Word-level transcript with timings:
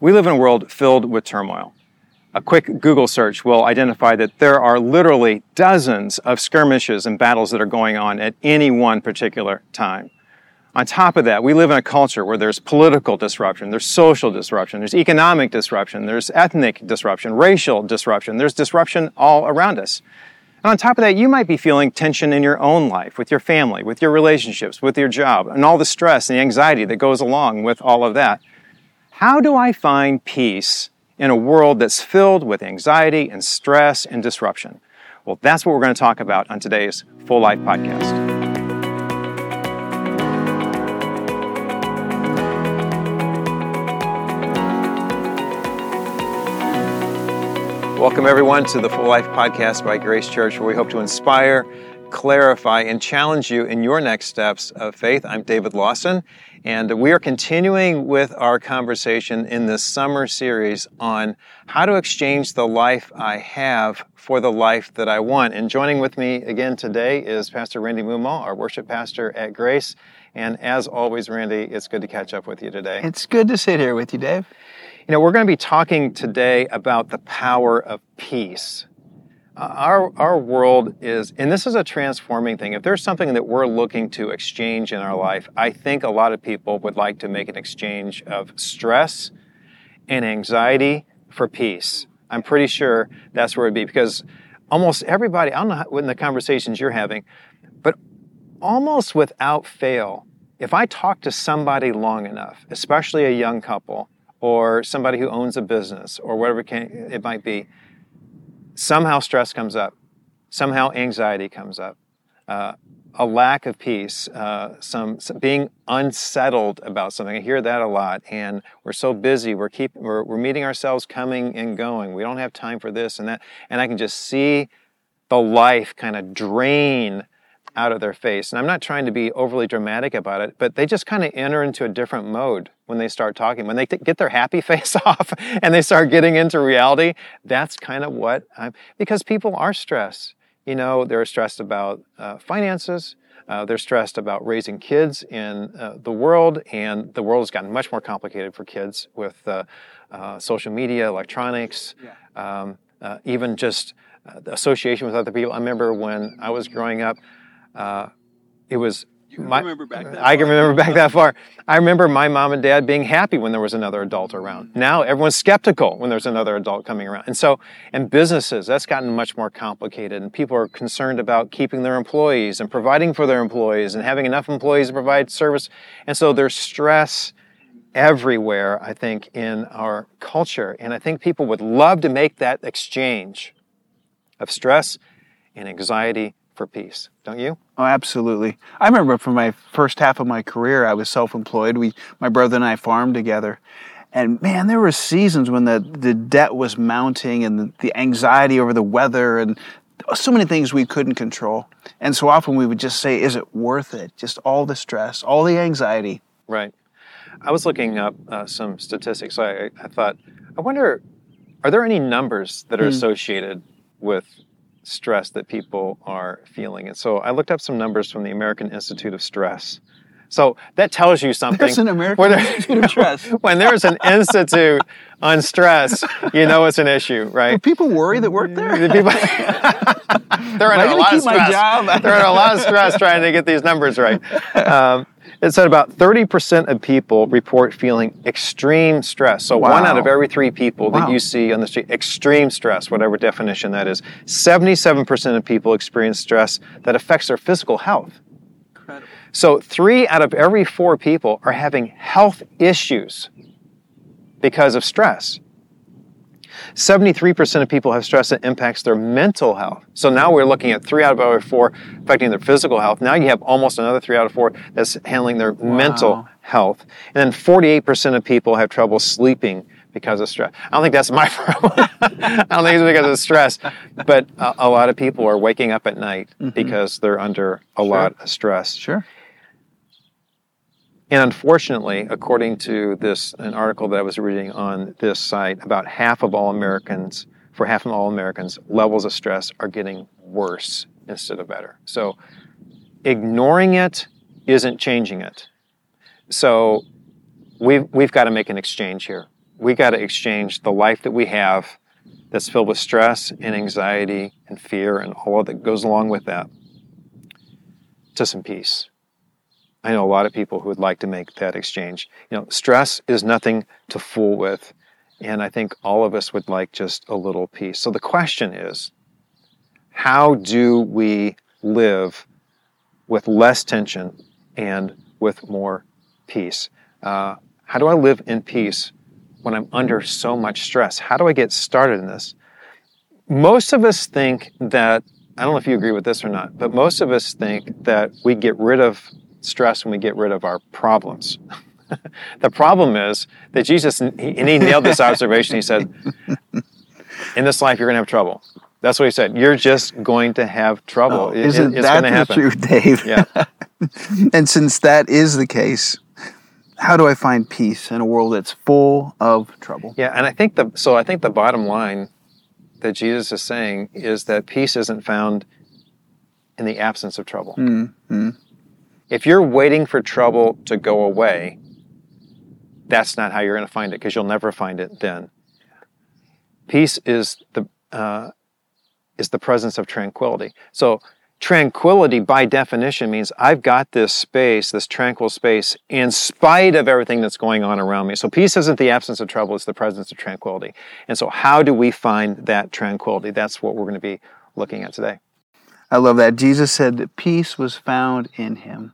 We 0.00 0.12
live 0.12 0.28
in 0.28 0.34
a 0.34 0.36
world 0.36 0.70
filled 0.70 1.06
with 1.06 1.24
turmoil. 1.24 1.74
A 2.32 2.40
quick 2.40 2.78
Google 2.78 3.08
search 3.08 3.44
will 3.44 3.64
identify 3.64 4.14
that 4.14 4.38
there 4.38 4.60
are 4.60 4.78
literally 4.78 5.42
dozens 5.56 6.18
of 6.20 6.38
skirmishes 6.38 7.04
and 7.04 7.18
battles 7.18 7.50
that 7.50 7.60
are 7.60 7.66
going 7.66 7.96
on 7.96 8.20
at 8.20 8.36
any 8.44 8.70
one 8.70 9.00
particular 9.00 9.62
time. 9.72 10.10
On 10.72 10.86
top 10.86 11.16
of 11.16 11.24
that, 11.24 11.42
we 11.42 11.52
live 11.52 11.72
in 11.72 11.78
a 11.78 11.82
culture 11.82 12.24
where 12.24 12.36
there's 12.36 12.60
political 12.60 13.16
disruption, 13.16 13.70
there's 13.70 13.86
social 13.86 14.30
disruption, 14.30 14.78
there's 14.78 14.94
economic 14.94 15.50
disruption, 15.50 16.06
there's 16.06 16.30
ethnic 16.32 16.86
disruption, 16.86 17.32
racial 17.32 17.82
disruption, 17.82 18.36
there's 18.36 18.54
disruption 18.54 19.10
all 19.16 19.48
around 19.48 19.80
us. 19.80 20.00
And 20.62 20.70
on 20.70 20.76
top 20.76 20.96
of 20.96 21.02
that, 21.02 21.16
you 21.16 21.28
might 21.28 21.48
be 21.48 21.56
feeling 21.56 21.90
tension 21.90 22.32
in 22.32 22.44
your 22.44 22.60
own 22.60 22.88
life, 22.88 23.18
with 23.18 23.32
your 23.32 23.40
family, 23.40 23.82
with 23.82 24.00
your 24.00 24.12
relationships, 24.12 24.80
with 24.80 24.96
your 24.96 25.08
job, 25.08 25.48
and 25.48 25.64
all 25.64 25.76
the 25.76 25.84
stress 25.84 26.30
and 26.30 26.38
the 26.38 26.42
anxiety 26.42 26.84
that 26.84 26.96
goes 26.96 27.20
along 27.20 27.64
with 27.64 27.82
all 27.82 28.04
of 28.04 28.14
that. 28.14 28.40
How 29.18 29.40
do 29.40 29.56
I 29.56 29.72
find 29.72 30.24
peace 30.24 30.90
in 31.18 31.28
a 31.28 31.34
world 31.34 31.80
that's 31.80 32.00
filled 32.00 32.44
with 32.44 32.62
anxiety 32.62 33.28
and 33.28 33.44
stress 33.44 34.06
and 34.06 34.22
disruption? 34.22 34.80
Well, 35.24 35.40
that's 35.42 35.66
what 35.66 35.72
we're 35.72 35.80
going 35.80 35.92
to 35.92 35.98
talk 35.98 36.20
about 36.20 36.48
on 36.48 36.60
today's 36.60 37.02
Full 37.26 37.40
Life 37.40 37.58
Podcast. 37.58 38.38
Welcome, 47.98 48.24
everyone, 48.24 48.66
to 48.66 48.80
the 48.80 48.88
Full 48.88 49.08
Life 49.08 49.26
Podcast 49.30 49.84
by 49.84 49.98
Grace 49.98 50.28
Church, 50.28 50.60
where 50.60 50.68
we 50.68 50.76
hope 50.76 50.90
to 50.90 51.00
inspire, 51.00 51.66
clarify, 52.10 52.82
and 52.82 53.00
challenge 53.00 53.50
you 53.50 53.64
in 53.64 53.82
your 53.82 54.00
next 54.00 54.26
steps 54.26 54.70
of 54.72 54.94
faith. 54.94 55.24
I'm 55.24 55.42
David 55.42 55.74
Lawson, 55.74 56.24
and 56.64 56.98
we 56.98 57.12
are 57.12 57.18
continuing 57.18 58.06
with 58.06 58.34
our 58.36 58.58
conversation 58.58 59.46
in 59.46 59.66
this 59.66 59.84
summer 59.84 60.26
series 60.26 60.86
on 60.98 61.36
how 61.66 61.86
to 61.86 61.94
exchange 61.94 62.54
the 62.54 62.66
life 62.66 63.12
I 63.14 63.36
have 63.36 64.04
for 64.14 64.40
the 64.40 64.50
life 64.50 64.92
that 64.94 65.08
I 65.08 65.20
want. 65.20 65.54
And 65.54 65.70
joining 65.70 66.00
with 66.00 66.18
me 66.18 66.36
again 66.36 66.76
today 66.76 67.20
is 67.20 67.50
Pastor 67.50 67.80
Randy 67.80 68.02
Mumal, 68.02 68.42
our 68.42 68.54
worship 68.54 68.88
pastor 68.88 69.30
at 69.36 69.52
Grace. 69.52 69.94
And 70.34 70.58
as 70.60 70.88
always, 70.88 71.28
Randy, 71.28 71.62
it's 71.62 71.88
good 71.88 72.00
to 72.00 72.08
catch 72.08 72.34
up 72.34 72.46
with 72.46 72.62
you 72.62 72.70
today. 72.70 73.00
It's 73.04 73.26
good 73.26 73.48
to 73.48 73.56
sit 73.56 73.80
here 73.80 73.94
with 73.94 74.12
you, 74.12 74.18
Dave. 74.18 74.46
You 75.06 75.12
know, 75.12 75.20
we're 75.20 75.32
going 75.32 75.46
to 75.46 75.50
be 75.50 75.56
talking 75.56 76.12
today 76.12 76.66
about 76.66 77.10
the 77.10 77.18
power 77.18 77.82
of 77.82 78.00
peace. 78.16 78.87
Our, 79.58 80.12
our 80.16 80.38
world 80.38 80.94
is, 81.00 81.32
and 81.36 81.50
this 81.50 81.66
is 81.66 81.74
a 81.74 81.82
transforming 81.82 82.56
thing. 82.58 82.74
If 82.74 82.82
there's 82.82 83.02
something 83.02 83.34
that 83.34 83.44
we're 83.44 83.66
looking 83.66 84.08
to 84.10 84.30
exchange 84.30 84.92
in 84.92 85.00
our 85.00 85.16
life, 85.16 85.48
I 85.56 85.70
think 85.70 86.04
a 86.04 86.10
lot 86.10 86.32
of 86.32 86.40
people 86.40 86.78
would 86.78 86.96
like 86.96 87.18
to 87.20 87.28
make 87.28 87.48
an 87.48 87.56
exchange 87.56 88.22
of 88.22 88.52
stress 88.54 89.32
and 90.06 90.24
anxiety 90.24 91.06
for 91.28 91.48
peace. 91.48 92.06
I'm 92.30 92.40
pretty 92.40 92.68
sure 92.68 93.08
that's 93.32 93.56
where 93.56 93.66
it'd 93.66 93.74
be 93.74 93.84
because 93.84 94.22
almost 94.70 95.02
everybody, 95.02 95.52
I 95.52 95.58
don't 95.58 95.68
know 95.68 95.74
how, 95.74 95.98
in 95.98 96.06
the 96.06 96.14
conversations 96.14 96.78
you're 96.78 96.92
having, 96.92 97.24
but 97.82 97.96
almost 98.62 99.16
without 99.16 99.66
fail, 99.66 100.24
if 100.60 100.72
I 100.72 100.86
talk 100.86 101.20
to 101.22 101.32
somebody 101.32 101.90
long 101.90 102.26
enough, 102.26 102.64
especially 102.70 103.24
a 103.24 103.32
young 103.32 103.60
couple, 103.60 104.08
or 104.40 104.84
somebody 104.84 105.18
who 105.18 105.28
owns 105.28 105.56
a 105.56 105.62
business 105.62 106.20
or 106.20 106.36
whatever 106.36 106.60
it 106.60 107.24
might 107.24 107.42
be, 107.42 107.66
somehow 108.78 109.18
stress 109.18 109.52
comes 109.52 109.74
up, 109.74 109.94
somehow 110.50 110.92
anxiety 110.92 111.48
comes 111.48 111.80
up, 111.80 111.98
uh, 112.46 112.74
a 113.14 113.26
lack 113.26 113.66
of 113.66 113.76
peace, 113.76 114.28
uh, 114.28 114.76
some, 114.80 115.18
some, 115.18 115.38
being 115.38 115.68
unsettled 115.88 116.78
about 116.84 117.12
something. 117.12 117.36
I 117.36 117.40
hear 117.40 117.60
that 117.60 117.80
a 117.80 117.88
lot, 117.88 118.22
and 118.30 118.62
we're 118.84 118.92
so 118.92 119.12
busy. 119.12 119.56
We're 119.56 119.68
keep 119.68 119.96
we're, 119.96 120.22
we're 120.22 120.38
meeting 120.38 120.62
ourselves 120.62 121.06
coming 121.06 121.56
and 121.56 121.76
going. 121.76 122.14
We 122.14 122.22
don't 122.22 122.36
have 122.36 122.52
time 122.52 122.78
for 122.78 122.92
this 122.92 123.18
and 123.18 123.26
that, 123.26 123.42
and 123.68 123.80
I 123.80 123.88
can 123.88 123.98
just 123.98 124.16
see 124.16 124.68
the 125.28 125.40
life 125.40 125.96
kind 125.96 126.14
of 126.14 126.32
drain 126.32 127.24
out 127.74 127.90
of 127.90 128.00
their 128.00 128.14
face. 128.14 128.52
And 128.52 128.60
I'm 128.60 128.66
not 128.66 128.80
trying 128.80 129.06
to 129.06 129.12
be 129.12 129.32
overly 129.32 129.66
dramatic 129.66 130.14
about 130.14 130.40
it, 130.40 130.54
but 130.56 130.76
they 130.76 130.86
just 130.86 131.04
kind 131.04 131.24
of 131.24 131.32
enter 131.34 131.64
into 131.64 131.84
a 131.84 131.88
different 131.88 132.28
mode 132.28 132.70
when 132.88 132.98
they 132.98 133.08
start 133.08 133.36
talking. 133.36 133.66
When 133.66 133.76
they 133.76 133.86
t- 133.86 133.98
get 133.98 134.16
their 134.16 134.30
happy 134.30 134.60
face 134.72 134.96
off 135.04 135.32
and 135.62 135.72
they 135.72 135.82
start 135.82 136.10
getting 136.10 136.36
into 136.36 136.58
reality, 136.58 137.14
that's 137.44 137.76
kind 137.76 138.02
of 138.02 138.12
what 138.12 138.44
I'm, 138.56 138.72
because 138.96 139.22
people 139.22 139.54
are 139.56 139.72
stressed. 139.72 140.34
You 140.66 140.74
know, 140.74 141.04
they're 141.04 141.24
stressed 141.24 141.60
about 141.60 142.02
uh, 142.18 142.38
finances. 142.38 143.16
Uh, 143.48 143.64
they're 143.64 143.78
stressed 143.78 144.18
about 144.18 144.46
raising 144.46 144.78
kids 144.78 145.22
in 145.22 145.74
uh, 145.78 145.96
the 146.02 146.12
world, 146.12 146.62
and 146.70 147.14
the 147.14 147.22
world 147.22 147.40
has 147.40 147.50
gotten 147.50 147.72
much 147.72 147.90
more 147.90 148.00
complicated 148.00 148.54
for 148.54 148.64
kids 148.64 149.08
with 149.14 149.36
uh, 149.48 149.64
uh, 150.10 150.38
social 150.38 150.70
media, 150.70 151.08
electronics, 151.08 151.94
yeah. 152.02 152.60
um, 152.60 152.76
uh, 153.00 153.18
even 153.24 153.56
just 153.56 153.94
association 154.44 155.06
with 155.06 155.16
other 155.16 155.32
people. 155.32 155.52
I 155.52 155.56
remember 155.56 155.94
when 155.94 156.36
I 156.40 156.50
was 156.50 156.68
growing 156.68 157.00
up, 157.00 157.16
uh, 157.74 158.08
it 158.68 158.76
was 158.76 159.06
my, 159.38 159.60
remember 159.60 159.86
back 159.86 160.04
that 160.04 160.22
I 160.22 160.36
can 160.36 160.48
remember 160.48 160.74
back 160.74 160.94
that 160.94 161.12
far. 161.12 161.34
I 161.66 161.76
remember 161.76 162.08
my 162.08 162.28
mom 162.28 162.52
and 162.52 162.62
dad 162.62 162.86
being 162.86 163.04
happy 163.04 163.38
when 163.38 163.52
there 163.52 163.60
was 163.60 163.74
another 163.74 164.02
adult 164.02 164.34
around. 164.34 164.70
Mm-hmm. 164.70 164.80
Now 164.80 165.02
everyone's 165.02 165.36
skeptical 165.36 165.98
when 165.98 166.10
there's 166.10 166.26
another 166.26 166.56
adult 166.56 166.84
coming 166.84 167.06
around. 167.06 167.24
And 167.26 167.36
so, 167.36 167.60
and 167.92 168.10
businesses, 168.10 168.66
that's 168.66 168.86
gotten 168.86 169.14
much 169.14 169.36
more 169.36 169.50
complicated. 169.50 170.22
And 170.22 170.32
people 170.32 170.56
are 170.56 170.68
concerned 170.68 171.20
about 171.20 171.50
keeping 171.50 171.82
their 171.82 171.96
employees 171.96 172.60
and 172.60 172.70
providing 172.70 173.14
for 173.14 173.26
their 173.26 173.40
employees 173.40 173.94
and 173.94 174.04
having 174.04 174.26
enough 174.26 174.48
employees 174.48 174.88
to 174.88 174.92
provide 174.92 175.30
service. 175.30 175.68
And 176.06 176.16
so 176.16 176.32
there's 176.32 176.56
stress 176.56 177.32
everywhere, 177.94 178.82
I 178.82 178.94
think, 178.94 179.30
in 179.34 179.64
our 179.66 180.06
culture. 180.20 180.76
And 180.78 180.92
I 180.94 180.98
think 180.98 181.20
people 181.20 181.46
would 181.46 181.60
love 181.60 182.00
to 182.02 182.08
make 182.08 182.36
that 182.36 182.60
exchange 182.62 183.54
of 184.40 184.50
stress 184.50 184.98
and 185.54 185.68
anxiety 185.68 186.34
for 186.58 186.66
peace, 186.66 187.08
don't 187.24 187.38
you? 187.38 187.56
Oh, 187.78 187.84
absolutely. 187.84 188.58
I 188.80 188.88
remember 188.88 189.16
for 189.16 189.30
my 189.30 189.52
first 189.52 190.00
half 190.00 190.20
of 190.20 190.26
my 190.26 190.42
career, 190.42 190.84
I 190.84 190.92
was 190.92 191.08
self-employed. 191.08 191.78
We, 191.78 191.94
my 192.20 192.28
brother 192.28 192.56
and 192.56 192.64
I 192.64 192.74
farmed 192.76 193.14
together. 193.14 193.60
And 194.12 194.42
man, 194.42 194.66
there 194.66 194.80
were 194.80 194.92
seasons 194.92 195.48
when 195.50 195.64
the, 195.64 195.78
the 195.78 196.14
debt 196.14 196.56
was 196.56 196.76
mounting 196.76 197.44
and 197.44 197.58
the, 197.58 197.72
the 197.78 197.96
anxiety 197.96 198.58
over 198.58 198.72
the 198.72 198.82
weather 198.82 199.38
and 199.38 199.56
so 200.14 200.32
many 200.32 200.44
things 200.44 200.74
we 200.74 200.84
couldn't 200.84 201.14
control. 201.14 201.68
And 202.00 202.16
so 202.16 202.28
often 202.28 202.56
we 202.56 202.66
would 202.66 202.78
just 202.78 202.98
say, 203.00 203.22
is 203.22 203.36
it 203.36 203.54
worth 203.54 203.94
it? 203.94 204.16
Just 204.16 204.38
all 204.38 204.66
the 204.66 204.76
stress, 204.76 205.22
all 205.22 205.44
the 205.44 205.58
anxiety. 205.58 206.22
Right. 206.48 206.74
I 207.40 207.52
was 207.52 207.66
looking 207.66 207.98
up 207.98 208.16
uh, 208.26 208.46
some 208.46 208.80
statistics. 208.80 209.38
I, 209.38 209.70
I 209.80 209.88
thought, 209.88 210.16
I 210.56 210.60
wonder, 210.60 211.02
are 211.62 211.70
there 211.70 211.84
any 211.84 212.00
numbers 212.00 212.64
that 212.68 212.80
are 212.80 212.86
mm. 212.86 212.88
associated 212.88 213.62
with 214.00 214.24
stress 214.88 215.30
that 215.30 215.48
people 215.48 215.98
are 216.02 216.40
feeling. 216.46 216.88
And 216.88 216.96
so 216.96 217.18
I 217.18 217.30
looked 217.30 217.50
up 217.50 217.60
some 217.60 217.78
numbers 217.78 218.10
from 218.10 218.24
the 218.24 218.30
American 218.30 218.70
Institute 218.72 219.14
of 219.14 219.22
Stress. 219.22 219.80
So 220.28 220.56
that 220.74 220.92
tells 220.92 221.22
you 221.22 221.32
something. 221.32 221.58
There's 221.58 221.78
an 221.78 221.88
American 221.88 222.30
there, 222.30 222.38
Institute 222.38 222.84
of 222.84 222.90
Stress. 222.90 223.26
when 223.40 223.58
there's 223.58 223.84
an 223.84 223.96
institute 224.04 224.82
on 225.22 225.42
stress, 225.42 226.04
you 226.32 226.46
know 226.46 226.66
it's 226.66 226.78
an 226.78 226.86
issue, 226.86 227.24
right? 227.32 227.52
Do 227.52 227.58
people 227.58 227.88
worry 227.88 228.20
that 228.20 228.30
work 228.30 228.54
there? 228.54 228.78
The 228.78 228.88
people, 228.88 229.10
they're 230.58 230.72
under 230.72 230.94
a 230.94 230.96
lot 230.96 231.14
of 231.14 231.22
stress. 231.22 231.50
they're 232.02 232.12
under 232.12 232.26
a 232.26 232.32
lot 232.32 232.54
of 232.54 232.60
stress 232.60 232.98
trying 232.98 233.22
to 233.22 233.32
get 233.32 233.46
these 233.46 233.62
numbers 233.62 233.98
right. 233.98 234.20
Um, 234.54 235.06
it 235.40 235.52
said 235.52 235.66
about 235.66 235.90
30% 235.90 236.66
of 236.66 236.80
people 236.80 237.26
report 237.28 237.72
feeling 237.72 238.18
extreme 238.26 239.02
stress. 239.02 239.44
So 239.44 239.56
wow. 239.56 239.70
one 239.70 239.86
out 239.86 239.96
of 239.96 240.06
every 240.06 240.26
three 240.26 240.50
people 240.50 240.90
wow. 240.90 241.00
that 241.00 241.12
you 241.12 241.20
see 241.20 241.52
on 241.52 241.60
the 241.60 241.66
street, 241.66 241.90
extreme 241.90 242.50
stress, 242.50 242.90
whatever 242.90 243.16
definition 243.16 243.70
that 243.72 243.86
is. 243.86 244.02
77% 244.24 245.36
of 245.36 245.44
people 245.44 245.74
experience 245.74 246.18
stress 246.18 246.58
that 246.82 246.96
affects 246.96 247.28
their 247.28 247.36
physical 247.36 247.78
health. 247.78 248.20
So 249.32 249.60
three 249.60 250.06
out 250.08 250.22
of 250.22 250.34
every 250.34 250.64
four 250.64 250.96
people 250.96 251.40
are 251.44 251.52
having 251.52 251.86
health 251.86 252.42
issues 252.58 253.30
because 254.40 254.74
of 254.74 254.84
stress. 254.84 255.40
73% 256.74 257.62
of 257.62 257.68
people 257.68 257.92
have 257.92 258.04
stress 258.04 258.30
that 258.30 258.44
impacts 258.44 258.82
their 258.82 258.94
mental 258.94 259.54
health. 259.54 259.84
So 259.94 260.10
now 260.10 260.32
we're 260.32 260.44
looking 260.44 260.72
at 260.72 260.84
three 260.84 261.02
out 261.02 261.12
of 261.12 261.20
every 261.20 261.40
four 261.40 261.72
affecting 262.02 262.30
their 262.30 262.38
physical 262.38 262.80
health. 262.80 263.00
Now 263.00 263.14
you 263.14 263.28
have 263.28 263.42
almost 263.42 263.78
another 263.78 264.00
three 264.00 264.16
out 264.16 264.26
of 264.26 264.32
four 264.32 264.52
that's 264.74 264.96
handling 265.04 265.38
their 265.38 265.52
wow. 265.52 265.76
mental 265.76 266.28
health. 266.40 266.84
And 267.14 267.32
then 267.32 267.32
48% 267.32 268.16
of 268.16 268.24
people 268.24 268.56
have 268.56 268.70
trouble 268.70 268.98
sleeping 268.98 269.66
because 269.92 270.20
of 270.20 270.28
stress. 270.28 270.52
I 270.66 270.76
don't 270.76 270.82
think 270.82 270.92
that's 270.92 271.10
my 271.10 271.28
problem. 271.28 271.88
I 272.02 272.44
don't 272.50 272.64
think 272.64 272.80
it's 272.80 272.84
because 272.84 273.06
of 273.06 273.18
stress, 273.18 273.58
but 274.06 274.28
a, 274.38 274.54
a 274.58 274.68
lot 274.68 274.88
of 274.88 274.96
people 274.96 275.26
are 275.26 275.38
waking 275.38 275.72
up 275.72 275.86
at 275.86 275.96
night 275.96 276.28
mm-hmm. 276.40 276.50
because 276.50 276.98
they're 276.98 277.18
under 277.18 277.60
a 277.76 277.82
sure. 277.82 277.86
lot 277.86 278.14
of 278.20 278.28
stress. 278.28 278.74
Sure. 278.74 279.04
And 281.10 281.22
unfortunately, 281.22 282.06
according 282.10 282.58
to 282.58 282.96
this 282.96 283.34
an 283.38 283.54
article 283.54 283.88
that 283.88 283.96
I 283.98 284.02
was 284.02 284.18
reading 284.18 284.50
on 284.52 284.94
this 284.98 285.18
site, 285.18 285.62
about 285.64 285.86
half 285.86 286.22
of 286.22 286.34
all 286.34 286.50
Americans, 286.50 287.26
for 287.52 287.64
half 287.64 287.86
of 287.86 287.92
all 287.92 288.08
Americans, 288.10 288.58
levels 288.68 289.04
of 289.04 289.12
stress 289.12 289.50
are 289.58 289.68
getting 289.68 290.06
worse 290.18 290.86
instead 291.08 291.40
of 291.40 291.48
better. 291.48 291.78
So 291.86 292.18
ignoring 293.04 293.74
it 293.74 294.06
isn't 294.46 294.78
changing 294.78 295.22
it. 295.22 295.48
So 296.28 296.82
we've 297.58 297.86
we've 297.92 298.12
got 298.12 298.24
to 298.24 298.30
make 298.30 298.50
an 298.50 298.58
exchange 298.58 299.06
here. 299.06 299.28
we 299.58 299.74
got 299.74 299.90
to 299.90 300.00
exchange 300.00 300.62
the 300.62 300.72
life 300.72 301.02
that 301.02 301.10
we 301.10 301.26
have 301.26 301.78
that's 302.30 302.48
filled 302.48 302.68
with 302.68 302.78
stress 302.78 303.30
and 303.30 303.54
anxiety 303.54 304.32
and 304.46 304.60
fear 304.60 304.98
and 304.98 305.12
all 305.14 305.42
that 305.42 305.62
goes 305.62 305.84
along 305.84 306.08
with 306.08 306.24
that 306.26 306.48
to 308.14 308.24
some 308.24 308.42
peace. 308.42 308.88
I 309.88 309.92
know 309.92 310.04
a 310.04 310.06
lot 310.06 310.26
of 310.26 310.34
people 310.34 310.60
who 310.60 310.68
would 310.68 310.78
like 310.78 310.98
to 310.98 311.06
make 311.06 311.32
that 311.36 311.56
exchange. 311.56 312.10
You 312.30 312.36
know, 312.36 312.46
stress 312.50 313.00
is 313.08 313.24
nothing 313.24 313.64
to 313.88 313.98
fool 313.98 314.36
with, 314.36 314.74
and 315.18 315.42
I 315.42 315.48
think 315.48 315.74
all 315.82 316.04
of 316.04 316.14
us 316.14 316.30
would 316.30 316.46
like 316.46 316.72
just 316.72 317.08
a 317.08 317.16
little 317.16 317.46
peace. 317.46 317.78
So 317.78 317.90
the 317.90 317.98
question 317.98 318.52
is, 318.52 318.92
how 319.88 320.34
do 320.34 320.80
we 320.80 321.36
live 321.62 322.26
with 323.06 323.28
less 323.28 323.64
tension 323.64 324.22
and 324.58 324.94
with 325.20 325.48
more 325.48 325.86
peace? 326.26 326.68
Uh, 327.02 327.36
how 327.64 327.78
do 327.78 327.86
I 327.86 327.94
live 327.94 328.20
in 328.26 328.42
peace 328.42 328.92
when 329.40 329.54
I'm 329.54 329.68
under 329.72 330.02
so 330.02 330.36
much 330.36 330.64
stress? 330.64 330.98
How 330.98 331.16
do 331.16 331.26
I 331.28 331.32
get 331.32 331.50
started 331.50 331.98
in 331.98 332.08
this? 332.08 332.34
Most 333.26 333.72
of 333.72 333.86
us 333.86 334.06
think 334.06 334.52
that, 334.60 335.02
I 335.38 335.44
don't 335.44 335.52
know 335.52 335.58
if 335.58 335.66
you 335.66 335.76
agree 335.76 335.92
with 335.92 336.04
this 336.04 336.22
or 336.22 336.28
not, 336.28 336.58
but 336.58 336.74
most 336.74 337.00
of 337.00 337.10
us 337.10 337.32
think 337.32 337.84
that 337.84 338.10
we 338.22 338.34
get 338.34 338.54
rid 338.58 338.80
of 338.80 339.02
stress 339.48 339.84
when 339.84 339.92
we 339.92 339.98
get 339.98 340.16
rid 340.16 340.32
of 340.32 340.44
our 340.44 340.60
problems. 340.72 341.38
the 342.40 342.50
problem 342.50 342.96
is 342.96 343.26
that 343.52 343.64
Jesus, 343.64 344.00
and 344.00 344.20
he 344.20 344.58
nailed 344.58 344.84
this 344.84 345.00
observation. 345.00 345.56
He 345.56 345.62
said, 345.62 345.92
In 347.36 347.44
this 347.44 347.62
life, 347.62 347.78
you're 347.78 347.88
going 347.88 347.94
to 347.94 348.00
have 348.00 348.06
trouble. 348.06 348.42
That's 348.80 348.98
what 348.98 349.06
he 349.06 349.10
said. 349.10 349.36
You're 349.36 349.56
just 349.56 350.00
going 350.02 350.34
to 350.34 350.46
have 350.46 350.84
trouble. 350.86 351.16
Oh, 351.16 351.32
isn't 351.32 351.76
it, 351.76 351.82
that 351.82 352.28
the 352.28 352.34
truth, 352.34 352.60
Dave? 352.60 353.04
Yeah. 353.04 353.24
and 354.32 354.48
since 354.48 354.78
that 354.80 355.08
is 355.08 355.36
the 355.36 355.46
case, 355.46 355.98
how 356.76 356.96
do 356.96 357.08
I 357.08 357.14
find 357.14 357.48
peace 357.48 357.90
in 357.90 358.00
a 358.00 358.06
world 358.06 358.34
that's 358.34 358.52
full 358.52 359.16
of 359.18 359.58
trouble? 359.58 359.94
Yeah, 359.96 360.12
and 360.14 360.24
I 360.24 360.32
think 360.32 360.54
the 360.54 360.70
so 360.74 360.96
I 360.96 361.02
think 361.02 361.22
the 361.22 361.30
bottom 361.30 361.66
line 361.66 362.08
that 362.80 362.92
Jesus 362.92 363.32
is 363.32 363.42
saying 363.42 363.90
is 363.94 364.24
that 364.24 364.46
peace 364.46 364.76
isn't 364.76 365.00
found 365.00 365.44
in 366.56 366.64
the 366.64 366.78
absence 366.78 367.18
of 367.18 367.26
trouble. 367.26 367.56
Mm-hmm. 367.58 368.30
If 369.08 369.26
you're 369.26 369.42
waiting 369.42 369.86
for 369.86 370.02
trouble 370.02 370.58
to 370.66 370.76
go 370.76 371.04
away, 371.04 371.58
that's 372.86 373.16
not 373.16 373.32
how 373.32 373.40
you're 373.40 373.56
going 373.56 373.66
to 373.66 373.72
find 373.72 373.92
it 373.92 373.96
because 373.96 374.14
you'll 374.14 374.24
never 374.24 374.52
find 374.52 374.80
it 374.80 375.00
then. 375.00 375.30
Peace 376.66 376.98
is 377.06 377.38
the 377.54 377.68
uh, 377.92 378.30
is 379.16 379.30
the 379.30 379.38
presence 379.38 379.78
of 379.78 379.86
tranquility. 379.86 380.52
So 380.72 381.00
tranquility 381.40 382.20
by 382.20 382.44
definition 382.44 383.10
means 383.10 383.32
I've 383.38 383.62
got 383.62 383.92
this 383.92 384.12
space, 384.12 384.70
this 384.70 384.86
tranquil 384.86 385.30
space, 385.30 385.76
in 385.88 386.10
spite 386.10 386.74
of 386.74 386.86
everything 386.86 387.20
that's 387.20 387.36
going 387.36 387.64
on 387.64 387.80
around 387.80 388.06
me. 388.06 388.14
So 388.14 388.28
peace 388.28 388.56
isn't 388.56 388.78
the 388.78 388.90
absence 388.90 389.20
of 389.20 389.28
trouble, 389.28 389.54
it's 389.54 389.64
the 389.64 389.74
presence 389.74 390.12
of 390.12 390.18
tranquility. 390.18 390.74
And 391.08 391.16
so 391.16 391.28
how 391.28 391.62
do 391.62 391.72
we 391.72 391.90
find 391.90 392.36
that 392.46 392.72
tranquility? 392.72 393.30
That's 393.30 393.62
what 393.62 393.74
we're 393.74 393.84
going 393.84 393.94
to 393.94 394.00
be 394.00 394.20
looking 394.54 394.82
at 394.82 394.92
today. 394.92 395.18
I 395.90 395.96
love 395.96 396.16
that. 396.18 396.36
Jesus 396.36 396.70
said 396.70 396.98
that 396.98 397.16
peace 397.16 397.56
was 397.56 397.74
found 397.74 398.28
in 398.36 398.56
him. 398.56 398.92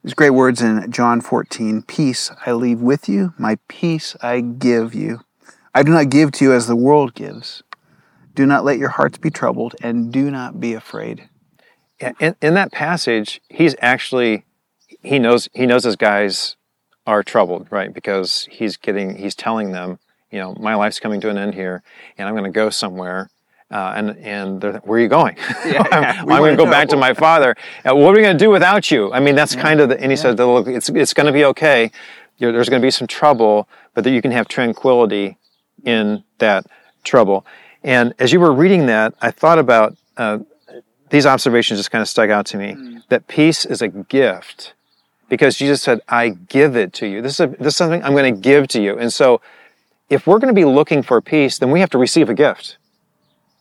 Yeah. 0.00 0.06
There's 0.08 0.14
great 0.14 0.30
words 0.30 0.62
in 0.62 0.90
John 0.90 1.20
14. 1.20 1.82
Peace 1.82 2.30
I 2.46 2.52
leave 2.52 2.80
with 2.80 3.08
you, 3.08 3.34
my 3.38 3.58
peace 3.68 4.16
I 4.22 4.40
give 4.40 4.94
you. 4.94 5.20
I 5.74 5.82
do 5.82 5.92
not 5.92 6.10
give 6.10 6.32
to 6.32 6.44
you 6.44 6.52
as 6.52 6.66
the 6.66 6.76
world 6.76 7.14
gives. 7.14 7.62
Do 8.34 8.46
not 8.46 8.64
let 8.64 8.78
your 8.78 8.90
hearts 8.90 9.18
be 9.18 9.30
troubled, 9.30 9.76
and 9.82 10.12
do 10.12 10.30
not 10.30 10.60
be 10.60 10.74
afraid 10.74 11.28
in, 12.00 12.36
in 12.40 12.54
that 12.54 12.72
passage, 12.72 13.40
he's 13.48 13.74
actually 13.80 14.44
he 15.02 15.18
knows 15.18 15.48
he 15.52 15.66
knows 15.66 15.84
his 15.84 15.96
guys 15.96 16.56
are 17.06 17.22
troubled, 17.22 17.66
right? 17.70 17.92
Because 17.92 18.48
he's 18.50 18.76
getting 18.76 19.16
he's 19.16 19.34
telling 19.34 19.72
them, 19.72 19.98
you 20.30 20.38
know, 20.38 20.54
my 20.58 20.74
life's 20.74 21.00
coming 21.00 21.20
to 21.20 21.30
an 21.30 21.38
end 21.38 21.54
here, 21.54 21.82
and 22.16 22.28
I'm 22.28 22.34
going 22.34 22.50
to 22.50 22.50
go 22.50 22.70
somewhere. 22.70 23.30
Uh, 23.70 23.92
and 23.96 24.16
and 24.18 24.62
where 24.84 24.98
are 24.98 25.00
you 25.00 25.08
going? 25.08 25.36
Yeah, 25.64 25.86
yeah. 25.90 26.20
I'm, 26.22 26.30
I'm 26.30 26.38
going 26.38 26.56
to 26.56 26.64
go 26.64 26.70
back 26.70 26.88
to 26.88 26.96
my 26.96 27.14
father. 27.14 27.54
Uh, 27.84 27.94
what 27.94 28.10
are 28.10 28.16
we 28.16 28.22
going 28.22 28.36
to 28.36 28.44
do 28.44 28.50
without 28.50 28.90
you? 28.90 29.12
I 29.12 29.20
mean, 29.20 29.34
that's 29.34 29.54
yeah. 29.54 29.62
kind 29.62 29.80
of 29.80 29.88
the. 29.88 30.00
And 30.00 30.10
he 30.10 30.16
said, 30.16 30.38
"Look, 30.38 30.66
it's 30.66 30.88
it's 30.88 31.14
going 31.14 31.26
to 31.26 31.32
be 31.32 31.44
okay. 31.46 31.90
You're, 32.38 32.52
there's 32.52 32.68
going 32.68 32.82
to 32.82 32.86
be 32.86 32.90
some 32.90 33.06
trouble, 33.06 33.68
but 33.94 34.04
that 34.04 34.10
you 34.10 34.22
can 34.22 34.32
have 34.32 34.48
tranquility 34.48 35.36
in 35.84 36.24
that 36.38 36.66
trouble." 37.04 37.46
And 37.82 38.14
as 38.18 38.32
you 38.32 38.40
were 38.40 38.52
reading 38.52 38.86
that, 38.86 39.14
I 39.22 39.30
thought 39.30 39.58
about 39.58 39.96
uh, 40.16 40.38
these 41.10 41.26
observations 41.26 41.78
just 41.78 41.90
kind 41.90 42.02
of 42.02 42.08
stuck 42.08 42.30
out 42.30 42.46
to 42.46 42.56
me 42.56 42.74
mm. 42.74 43.02
that 43.08 43.26
peace 43.26 43.64
is 43.64 43.82
a 43.82 43.88
gift 43.88 44.74
because 45.28 45.56
Jesus 45.56 45.80
said, 45.80 46.00
I 46.08 46.30
give 46.30 46.76
it 46.76 46.92
to 46.94 47.06
you. 47.06 47.22
This 47.22 47.34
is, 47.34 47.40
a, 47.40 47.46
this 47.46 47.68
is 47.68 47.76
something 47.76 48.02
I'm 48.02 48.12
going 48.12 48.34
to 48.34 48.40
give 48.40 48.68
to 48.68 48.82
you. 48.82 48.98
And 48.98 49.12
so, 49.12 49.40
if 50.10 50.26
we're 50.26 50.40
going 50.40 50.52
to 50.52 50.60
be 50.60 50.64
looking 50.64 51.02
for 51.02 51.20
peace, 51.20 51.58
then 51.58 51.70
we 51.70 51.78
have 51.78 51.90
to 51.90 51.98
receive 51.98 52.28
a 52.28 52.34
gift. 52.34 52.76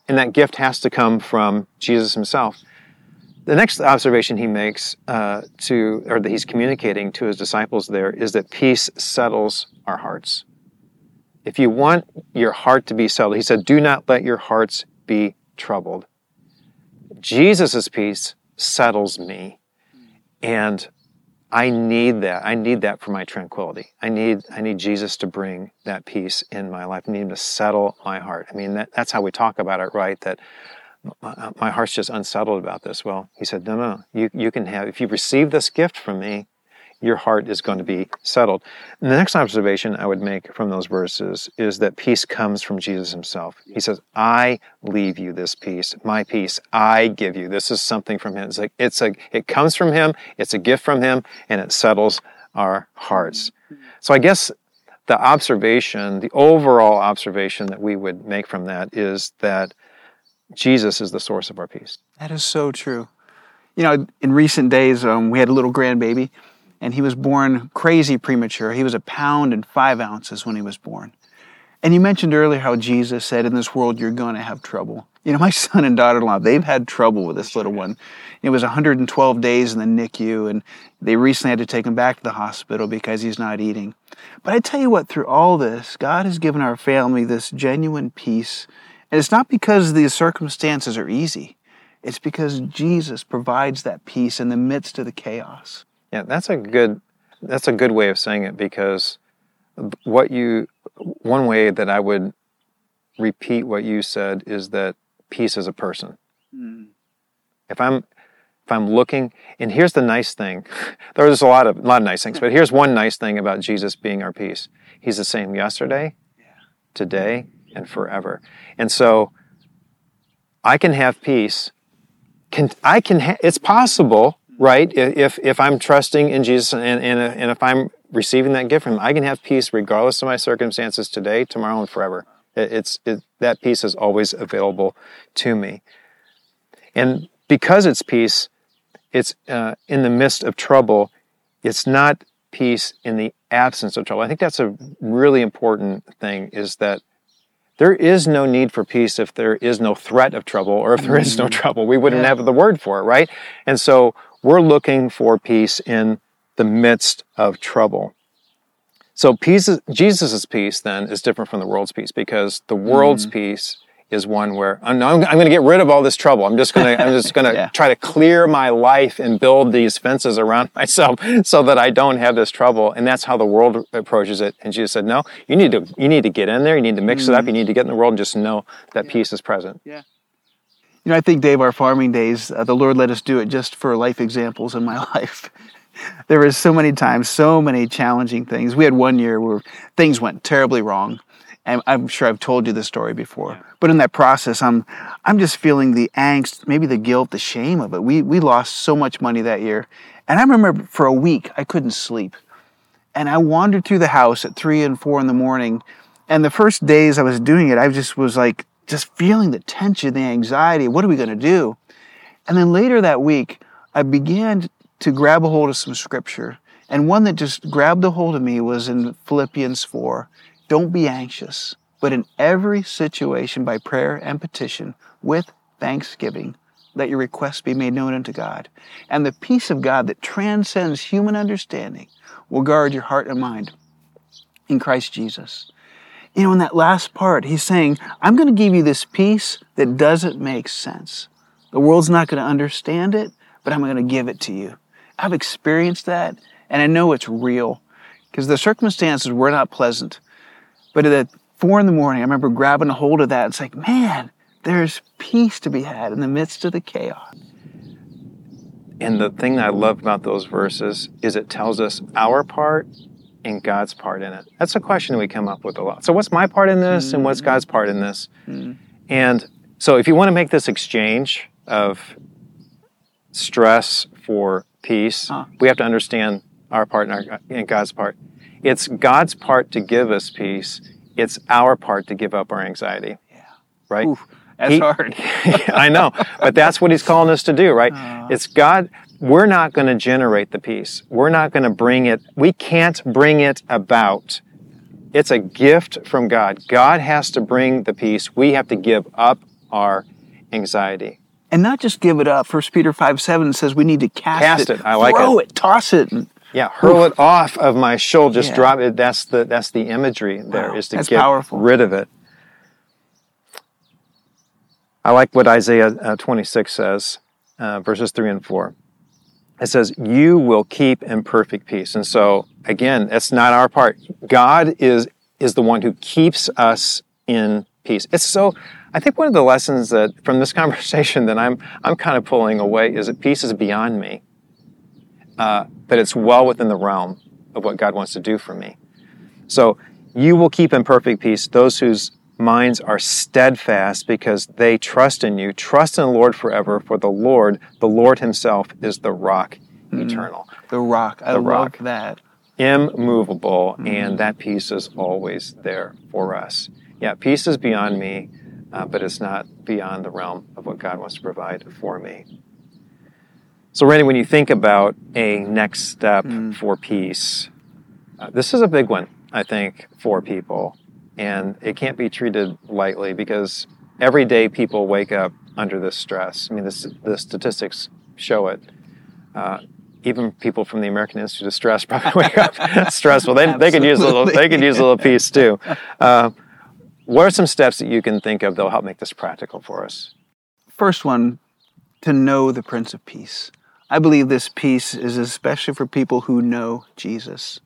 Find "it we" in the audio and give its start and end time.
197.94-198.22, 292.06-292.54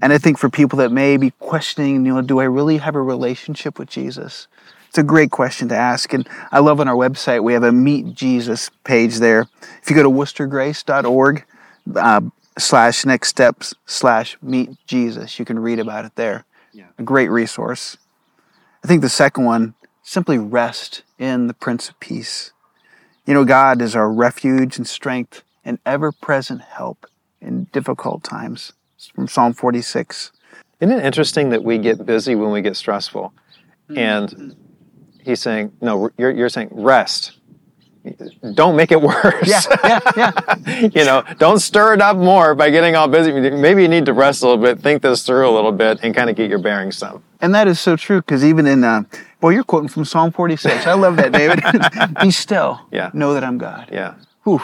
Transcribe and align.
And 0.00 0.12
I 0.12 0.18
think 0.18 0.38
for 0.38 0.48
people 0.48 0.78
that 0.78 0.92
may 0.92 1.16
be 1.16 1.30
questioning, 1.32 2.06
you 2.06 2.14
know, 2.14 2.22
do 2.22 2.38
I 2.40 2.44
really 2.44 2.78
have 2.78 2.94
a 2.94 3.02
relationship 3.02 3.78
with 3.78 3.88
Jesus? 3.88 4.46
It's 4.88 4.98
a 4.98 5.02
great 5.02 5.30
question 5.30 5.68
to 5.68 5.76
ask. 5.76 6.12
And 6.12 6.28
I 6.50 6.60
love 6.60 6.80
on 6.80 6.88
our 6.88 6.94
website, 6.94 7.42
we 7.42 7.52
have 7.52 7.62
a 7.62 7.72
Meet 7.72 8.14
Jesus 8.14 8.70
page 8.84 9.16
there. 9.16 9.46
If 9.82 9.90
you 9.90 9.96
go 9.96 10.02
to 10.02 10.10
woostergrace.org 10.10 11.44
uh, 11.96 12.20
slash 12.58 13.04
next 13.04 13.28
steps 13.28 13.74
slash 13.86 14.36
meet 14.40 14.70
Jesus, 14.86 15.38
you 15.38 15.44
can 15.44 15.58
read 15.58 15.78
about 15.78 16.04
it 16.04 16.14
there. 16.16 16.44
Yeah. 16.72 16.86
A 16.98 17.02
great 17.02 17.28
resource. 17.28 17.96
I 18.82 18.86
think 18.86 19.02
the 19.02 19.08
second 19.08 19.44
one, 19.44 19.74
simply 20.02 20.38
rest 20.38 21.02
in 21.18 21.48
the 21.48 21.54
Prince 21.54 21.88
of 21.88 22.00
Peace. 22.00 22.52
You 23.26 23.34
know, 23.34 23.44
God 23.44 23.82
is 23.82 23.94
our 23.94 24.10
refuge 24.10 24.78
and 24.78 24.86
strength 24.86 25.42
and 25.64 25.78
ever 25.84 26.12
present 26.12 26.62
help 26.62 27.06
in 27.42 27.64
difficult 27.64 28.24
times. 28.24 28.72
It's 28.98 29.06
from 29.06 29.28
Psalm 29.28 29.52
46. 29.52 30.32
Isn't 30.80 30.98
it 30.98 31.04
interesting 31.04 31.50
that 31.50 31.62
we 31.62 31.78
get 31.78 32.04
busy 32.04 32.34
when 32.34 32.50
we 32.50 32.62
get 32.62 32.76
stressful? 32.76 33.32
And 33.94 34.56
he's 35.22 35.40
saying, 35.40 35.72
no, 35.80 36.10
you're, 36.18 36.32
you're 36.32 36.48
saying 36.48 36.70
rest. 36.72 37.38
don't 38.54 38.74
make 38.74 38.90
it 38.90 39.00
worse. 39.02 39.46
Yeah, 39.46 39.60
yeah, 39.84 40.00
yeah. 40.16 40.80
you 40.94 41.04
know, 41.04 41.22
don't 41.38 41.60
stir 41.60 41.94
it 41.94 42.02
up 42.02 42.16
more 42.16 42.56
by 42.56 42.70
getting 42.70 42.96
all 42.96 43.06
busy. 43.06 43.30
Maybe 43.32 43.82
you 43.82 43.88
need 43.88 44.04
to 44.06 44.12
rest 44.12 44.42
a 44.42 44.48
little 44.48 44.62
bit, 44.62 44.80
think 44.80 45.02
this 45.02 45.24
through 45.24 45.48
a 45.48 45.54
little 45.54 45.72
bit, 45.72 46.00
and 46.02 46.12
kind 46.12 46.28
of 46.28 46.34
get 46.34 46.50
your 46.50 46.58
bearings 46.58 46.96
some. 46.98 47.22
And 47.40 47.54
that 47.54 47.68
is 47.68 47.78
so 47.78 47.94
true 47.94 48.20
because 48.20 48.44
even 48.44 48.66
in, 48.66 48.82
uh, 48.82 49.04
well, 49.40 49.52
you're 49.52 49.62
quoting 49.62 49.88
from 49.88 50.06
Psalm 50.06 50.32
46. 50.32 50.88
I 50.88 50.94
love 50.94 51.14
that, 51.18 51.30
David. 51.30 51.62
Be 52.20 52.32
still. 52.32 52.80
Yeah. 52.90 53.10
Know 53.14 53.32
that 53.34 53.44
I'm 53.44 53.58
God. 53.58 53.90
Yeah. 53.92 54.14
Whew. 54.42 54.60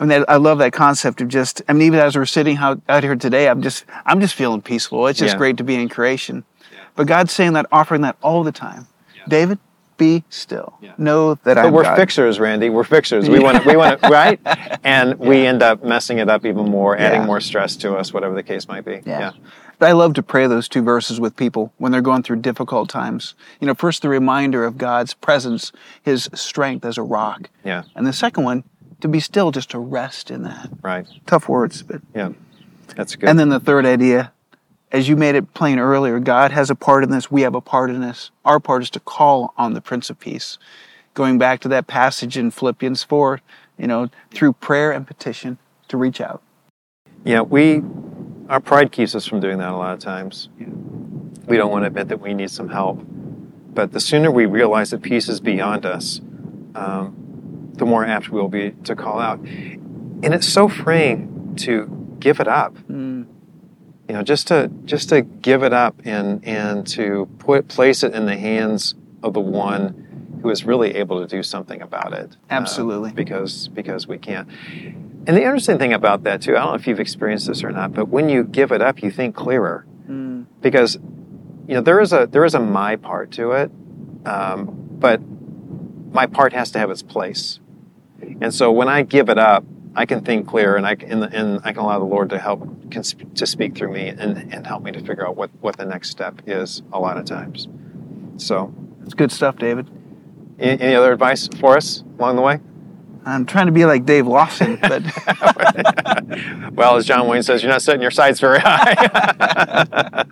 I 0.00 0.06
mean, 0.06 0.24
I 0.28 0.36
love 0.36 0.58
that 0.58 0.72
concept 0.72 1.20
of 1.20 1.28
just. 1.28 1.60
I 1.68 1.74
mean, 1.74 1.82
even 1.82 2.00
as 2.00 2.16
we're 2.16 2.24
sitting 2.26 2.56
out, 2.56 2.80
out 2.88 3.02
here 3.02 3.14
today, 3.16 3.48
I'm 3.48 3.60
just, 3.62 3.84
I'm 4.06 4.20
just 4.20 4.34
feeling 4.34 4.62
peaceful. 4.62 5.06
It's 5.06 5.18
just 5.18 5.34
Yeah. 5.34 5.38
great 5.38 5.56
to 5.58 5.64
be 5.64 5.74
in 5.74 5.88
creation. 5.90 6.44
But 6.96 7.06
God's 7.06 7.32
saying 7.32 7.52
that, 7.52 7.66
offering 7.70 8.00
that 8.02 8.16
all 8.22 8.42
the 8.42 8.52
time. 8.52 8.86
David, 9.28 9.58
be 9.98 10.24
still. 10.30 10.78
Yeah. 10.80 10.92
Know 10.96 11.34
that 11.34 11.44
But 11.44 11.58
I'm 11.58 11.72
we're 11.74 11.82
God. 11.82 11.96
fixers, 11.96 12.40
Randy. 12.40 12.70
We're 12.70 12.84
fixers. 12.84 13.28
We 13.28 13.38
want 13.38 13.62
to, 13.62 13.68
we 13.68 13.76
want 13.76 14.00
to, 14.00 14.08
right? 14.10 14.40
And 14.82 15.18
we 15.18 15.46
end 15.46 15.62
up 15.62 15.84
messing 15.84 16.18
it 16.18 16.30
up 16.30 16.46
even 16.46 16.70
more, 16.70 16.96
adding 16.96 17.20
Yeah. 17.20 17.26
more 17.26 17.40
stress 17.40 17.76
to 17.76 17.96
us, 17.96 18.12
whatever 18.14 18.34
the 18.34 18.42
case 18.42 18.66
might 18.66 18.86
be. 18.86 19.02
Yeah. 19.04 19.32
But 19.78 19.90
I 19.90 19.92
love 19.92 20.14
to 20.14 20.22
pray 20.22 20.46
those 20.46 20.68
two 20.68 20.82
verses 20.82 21.20
with 21.20 21.36
people 21.36 21.72
when 21.76 21.92
they're 21.92 22.00
going 22.00 22.22
through 22.22 22.36
difficult 22.36 22.88
times. 22.88 23.34
You 23.60 23.66
know, 23.66 23.74
first 23.74 24.00
the 24.02 24.08
reminder 24.08 24.64
of 24.64 24.78
God's 24.78 25.12
presence, 25.12 25.70
His 26.02 26.28
strength 26.34 26.84
as 26.86 26.96
a 26.96 27.02
rock, 27.02 27.50
Yeah. 27.64 27.82
and 27.94 28.06
the 28.06 28.12
second 28.14 28.44
one 28.44 28.64
to 29.02 29.08
be 29.08 29.20
still, 29.20 29.50
just 29.50 29.70
to 29.70 29.78
rest 29.78 30.30
in 30.30 30.42
that. 30.42 30.70
Right. 30.82 31.06
Tough 31.26 31.48
words, 31.48 31.82
but 31.82 32.00
Yeah. 32.14 32.30
That's 32.96 33.14
good. 33.14 33.28
And 33.28 33.38
then 33.38 33.50
the 33.50 33.60
third 33.60 33.86
idea, 33.86 34.32
as 34.90 35.08
you 35.08 35.16
made 35.16 35.36
it 35.36 35.54
plain 35.54 35.78
earlier, 35.78 36.18
God 36.18 36.50
has 36.50 36.70
a 36.70 36.74
part 36.74 37.04
in 37.04 37.10
this. 37.10 37.30
We 37.30 37.42
have 37.42 37.54
a 37.54 37.60
part 37.60 37.90
in 37.90 38.00
this. 38.00 38.30
Our 38.44 38.58
part 38.58 38.82
is 38.82 38.90
to 38.90 39.00
call 39.00 39.54
on 39.56 39.74
the 39.74 39.80
Prince 39.80 40.10
of 40.10 40.18
Peace. 40.18 40.58
Going 41.14 41.38
back 41.38 41.60
to 41.60 41.68
that 41.68 41.86
passage 41.86 42.36
in 42.36 42.50
Philippians 42.50 43.04
4, 43.04 43.40
you 43.78 43.86
know, 43.86 44.08
through 44.32 44.54
prayer 44.54 44.90
and 44.90 45.06
petition 45.06 45.58
to 45.88 45.96
reach 45.96 46.20
out. 46.20 46.42
Yeah, 47.24 47.42
we 47.42 47.82
our 48.48 48.60
pride 48.60 48.90
keeps 48.90 49.14
us 49.14 49.26
from 49.26 49.38
doing 49.38 49.58
that 49.58 49.70
a 49.70 49.76
lot 49.76 49.94
of 49.94 50.00
times. 50.00 50.48
We 51.46 51.56
don't 51.56 51.70
want 51.70 51.84
to 51.84 51.86
admit 51.86 52.08
that 52.08 52.20
we 52.20 52.34
need 52.34 52.50
some 52.50 52.68
help. 52.68 53.00
But 53.72 53.92
the 53.92 54.00
sooner 54.00 54.30
we 54.30 54.46
realize 54.46 54.90
that 54.90 55.02
peace 55.02 55.28
is 55.28 55.38
beyond 55.38 55.86
us, 55.86 56.20
um, 56.74 57.14
the 57.80 57.86
more 57.86 58.04
apt 58.04 58.28
we 58.30 58.40
will 58.40 58.48
be 58.48 58.70
to 58.84 58.94
call 58.94 59.18
out. 59.18 59.40
And 59.40 60.32
it's 60.34 60.46
so 60.46 60.68
freeing 60.68 61.54
to 61.56 62.16
give 62.20 62.38
it 62.38 62.46
up. 62.46 62.74
Mm. 62.88 63.26
You 64.08 64.14
know, 64.14 64.22
just 64.22 64.48
to 64.48 64.70
just 64.84 65.08
to 65.08 65.22
give 65.22 65.62
it 65.62 65.72
up 65.72 66.00
and 66.04 66.44
and 66.44 66.86
to 66.88 67.28
put 67.38 67.68
place 67.68 68.02
it 68.02 68.14
in 68.14 68.26
the 68.26 68.36
hands 68.36 68.94
of 69.22 69.34
the 69.34 69.40
one 69.40 70.38
who 70.42 70.50
is 70.50 70.64
really 70.64 70.94
able 70.96 71.20
to 71.20 71.26
do 71.26 71.42
something 71.42 71.80
about 71.82 72.12
it. 72.12 72.32
uh, 72.32 72.54
Absolutely. 72.54 73.12
because 73.12 73.68
because 73.68 74.06
we 74.06 74.18
can't. 74.18 74.48
And 75.26 75.36
the 75.36 75.42
interesting 75.42 75.78
thing 75.78 75.92
about 75.92 76.24
that 76.24 76.42
too, 76.42 76.52
I 76.56 76.60
don't 76.60 76.68
know 76.70 76.74
if 76.74 76.86
you've 76.86 77.00
experienced 77.00 77.46
this 77.46 77.62
or 77.62 77.70
not, 77.70 77.92
but 77.92 78.08
when 78.08 78.28
you 78.28 78.44
give 78.44 78.72
it 78.72 78.80
up, 78.82 79.02
you 79.02 79.10
think 79.10 79.34
clearer 79.34 79.86
Mm. 80.08 80.46
because 80.60 80.96
you 81.68 81.74
know 81.76 81.80
there 81.82 82.00
is 82.00 82.12
a 82.12 82.26
there 82.30 82.44
is 82.44 82.54
a 82.54 82.60
my 82.60 82.96
part 82.96 83.30
to 83.32 83.52
it, 83.52 83.70
um, 84.26 84.88
but 84.98 85.20
my 86.12 86.26
part 86.26 86.52
has 86.52 86.72
to 86.72 86.78
have 86.80 86.90
its 86.90 87.02
place. 87.02 87.60
And 88.40 88.52
so 88.54 88.70
when 88.72 88.88
I 88.88 89.02
give 89.02 89.28
it 89.28 89.38
up, 89.38 89.64
I 89.94 90.06
can 90.06 90.24
think 90.24 90.46
clear, 90.46 90.76
and 90.76 90.86
I 90.86 90.94
can, 90.94 91.22
and, 91.24 91.34
and 91.34 91.60
I 91.64 91.72
can 91.72 91.82
allow 91.82 91.98
the 91.98 92.04
Lord 92.04 92.30
to 92.30 92.38
help 92.38 92.62
can, 92.90 93.02
sp- 93.02 93.34
to 93.34 93.46
speak 93.46 93.76
through 93.76 93.92
me 93.92 94.08
and, 94.08 94.52
and 94.54 94.66
help 94.66 94.82
me 94.82 94.92
to 94.92 95.00
figure 95.00 95.26
out 95.26 95.36
what 95.36 95.50
what 95.60 95.76
the 95.76 95.84
next 95.84 96.10
step 96.10 96.42
is. 96.46 96.82
A 96.92 97.00
lot 97.00 97.18
of 97.18 97.24
times. 97.24 97.68
So, 98.36 98.72
It's 99.04 99.14
good 99.14 99.32
stuff, 99.32 99.56
David. 99.56 99.90
any, 100.58 100.80
any 100.80 100.94
other 100.94 101.12
advice 101.12 101.48
for 101.58 101.76
us 101.76 102.04
along 102.18 102.36
the 102.36 102.42
way? 102.42 102.60
I'm 103.26 103.44
trying 103.44 103.66
to 103.66 103.72
be 103.72 103.84
like 103.84 104.06
Dave 104.06 104.26
Lawson, 104.26 104.78
but 104.80 105.02
well, 106.72 106.96
as 106.96 107.04
John 107.04 107.28
Wayne 107.28 107.42
says, 107.42 107.62
you're 107.62 107.70
not 107.70 107.82
setting 107.82 108.00
your 108.00 108.10
sights 108.10 108.40
very 108.40 108.60
high. 108.60 110.24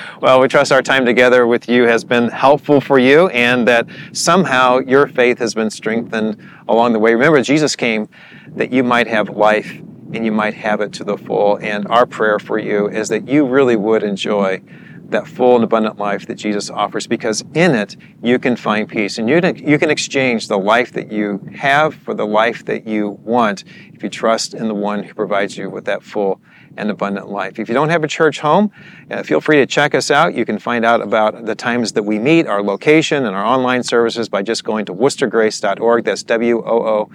well, 0.20 0.40
we 0.40 0.46
trust 0.46 0.70
our 0.70 0.82
time 0.82 1.04
together 1.04 1.46
with 1.46 1.68
you 1.68 1.84
has 1.84 2.04
been 2.04 2.28
helpful 2.28 2.80
for 2.80 3.00
you 3.00 3.28
and 3.28 3.66
that 3.66 3.86
somehow 4.12 4.78
your 4.78 5.08
faith 5.08 5.38
has 5.38 5.54
been 5.54 5.70
strengthened 5.70 6.40
along 6.68 6.92
the 6.92 7.00
way. 7.00 7.14
Remember, 7.14 7.42
Jesus 7.42 7.74
came 7.74 8.08
that 8.48 8.72
you 8.72 8.84
might 8.84 9.08
have 9.08 9.30
life 9.30 9.80
and 10.12 10.24
you 10.24 10.32
might 10.32 10.54
have 10.54 10.80
it 10.80 10.92
to 10.94 11.04
the 11.04 11.16
full. 11.16 11.56
And 11.56 11.86
our 11.88 12.06
prayer 12.06 12.38
for 12.38 12.58
you 12.58 12.88
is 12.88 13.08
that 13.08 13.28
you 13.28 13.44
really 13.46 13.76
would 13.76 14.04
enjoy 14.04 14.62
that 15.10 15.26
full 15.26 15.56
and 15.56 15.64
abundant 15.64 15.98
life 15.98 16.26
that 16.26 16.36
Jesus 16.36 16.70
offers 16.70 17.06
because 17.06 17.42
in 17.54 17.74
it 17.74 17.96
you 18.22 18.38
can 18.38 18.56
find 18.56 18.88
peace 18.88 19.18
and 19.18 19.28
you 19.28 19.40
can, 19.40 19.56
you 19.56 19.78
can 19.78 19.90
exchange 19.90 20.48
the 20.48 20.58
life 20.58 20.92
that 20.92 21.10
you 21.12 21.40
have 21.56 21.94
for 21.94 22.14
the 22.14 22.26
life 22.26 22.64
that 22.66 22.86
you 22.86 23.10
want 23.22 23.64
if 23.92 24.02
you 24.02 24.08
trust 24.08 24.54
in 24.54 24.68
the 24.68 24.74
one 24.74 25.02
who 25.02 25.14
provides 25.14 25.56
you 25.56 25.70
with 25.70 25.84
that 25.84 26.02
full 26.02 26.40
and 26.76 26.90
abundant 26.90 27.28
life. 27.28 27.58
If 27.58 27.68
you 27.68 27.74
don't 27.74 27.88
have 27.90 28.04
a 28.04 28.08
church 28.08 28.40
home, 28.40 28.70
uh, 29.10 29.22
feel 29.22 29.40
free 29.40 29.56
to 29.56 29.66
check 29.66 29.94
us 29.94 30.10
out. 30.10 30.34
You 30.34 30.44
can 30.44 30.58
find 30.58 30.84
out 30.84 31.00
about 31.00 31.44
the 31.44 31.54
times 31.54 31.92
that 31.92 32.04
we 32.04 32.18
meet, 32.18 32.46
our 32.46 32.62
location, 32.62 33.26
and 33.26 33.34
our 33.34 33.44
online 33.44 33.82
services 33.82 34.28
by 34.28 34.42
just 34.42 34.64
going 34.64 34.86
to 34.86 34.94
woostergrace.org. 34.94 36.04
That's 36.04 36.22
W 36.22 36.62
O 36.64 36.86
O 36.86 37.10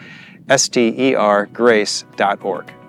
S 0.50 0.70
T 0.70 0.94
E 0.98 1.16
R 1.16 1.46
grace.org. 1.48 2.85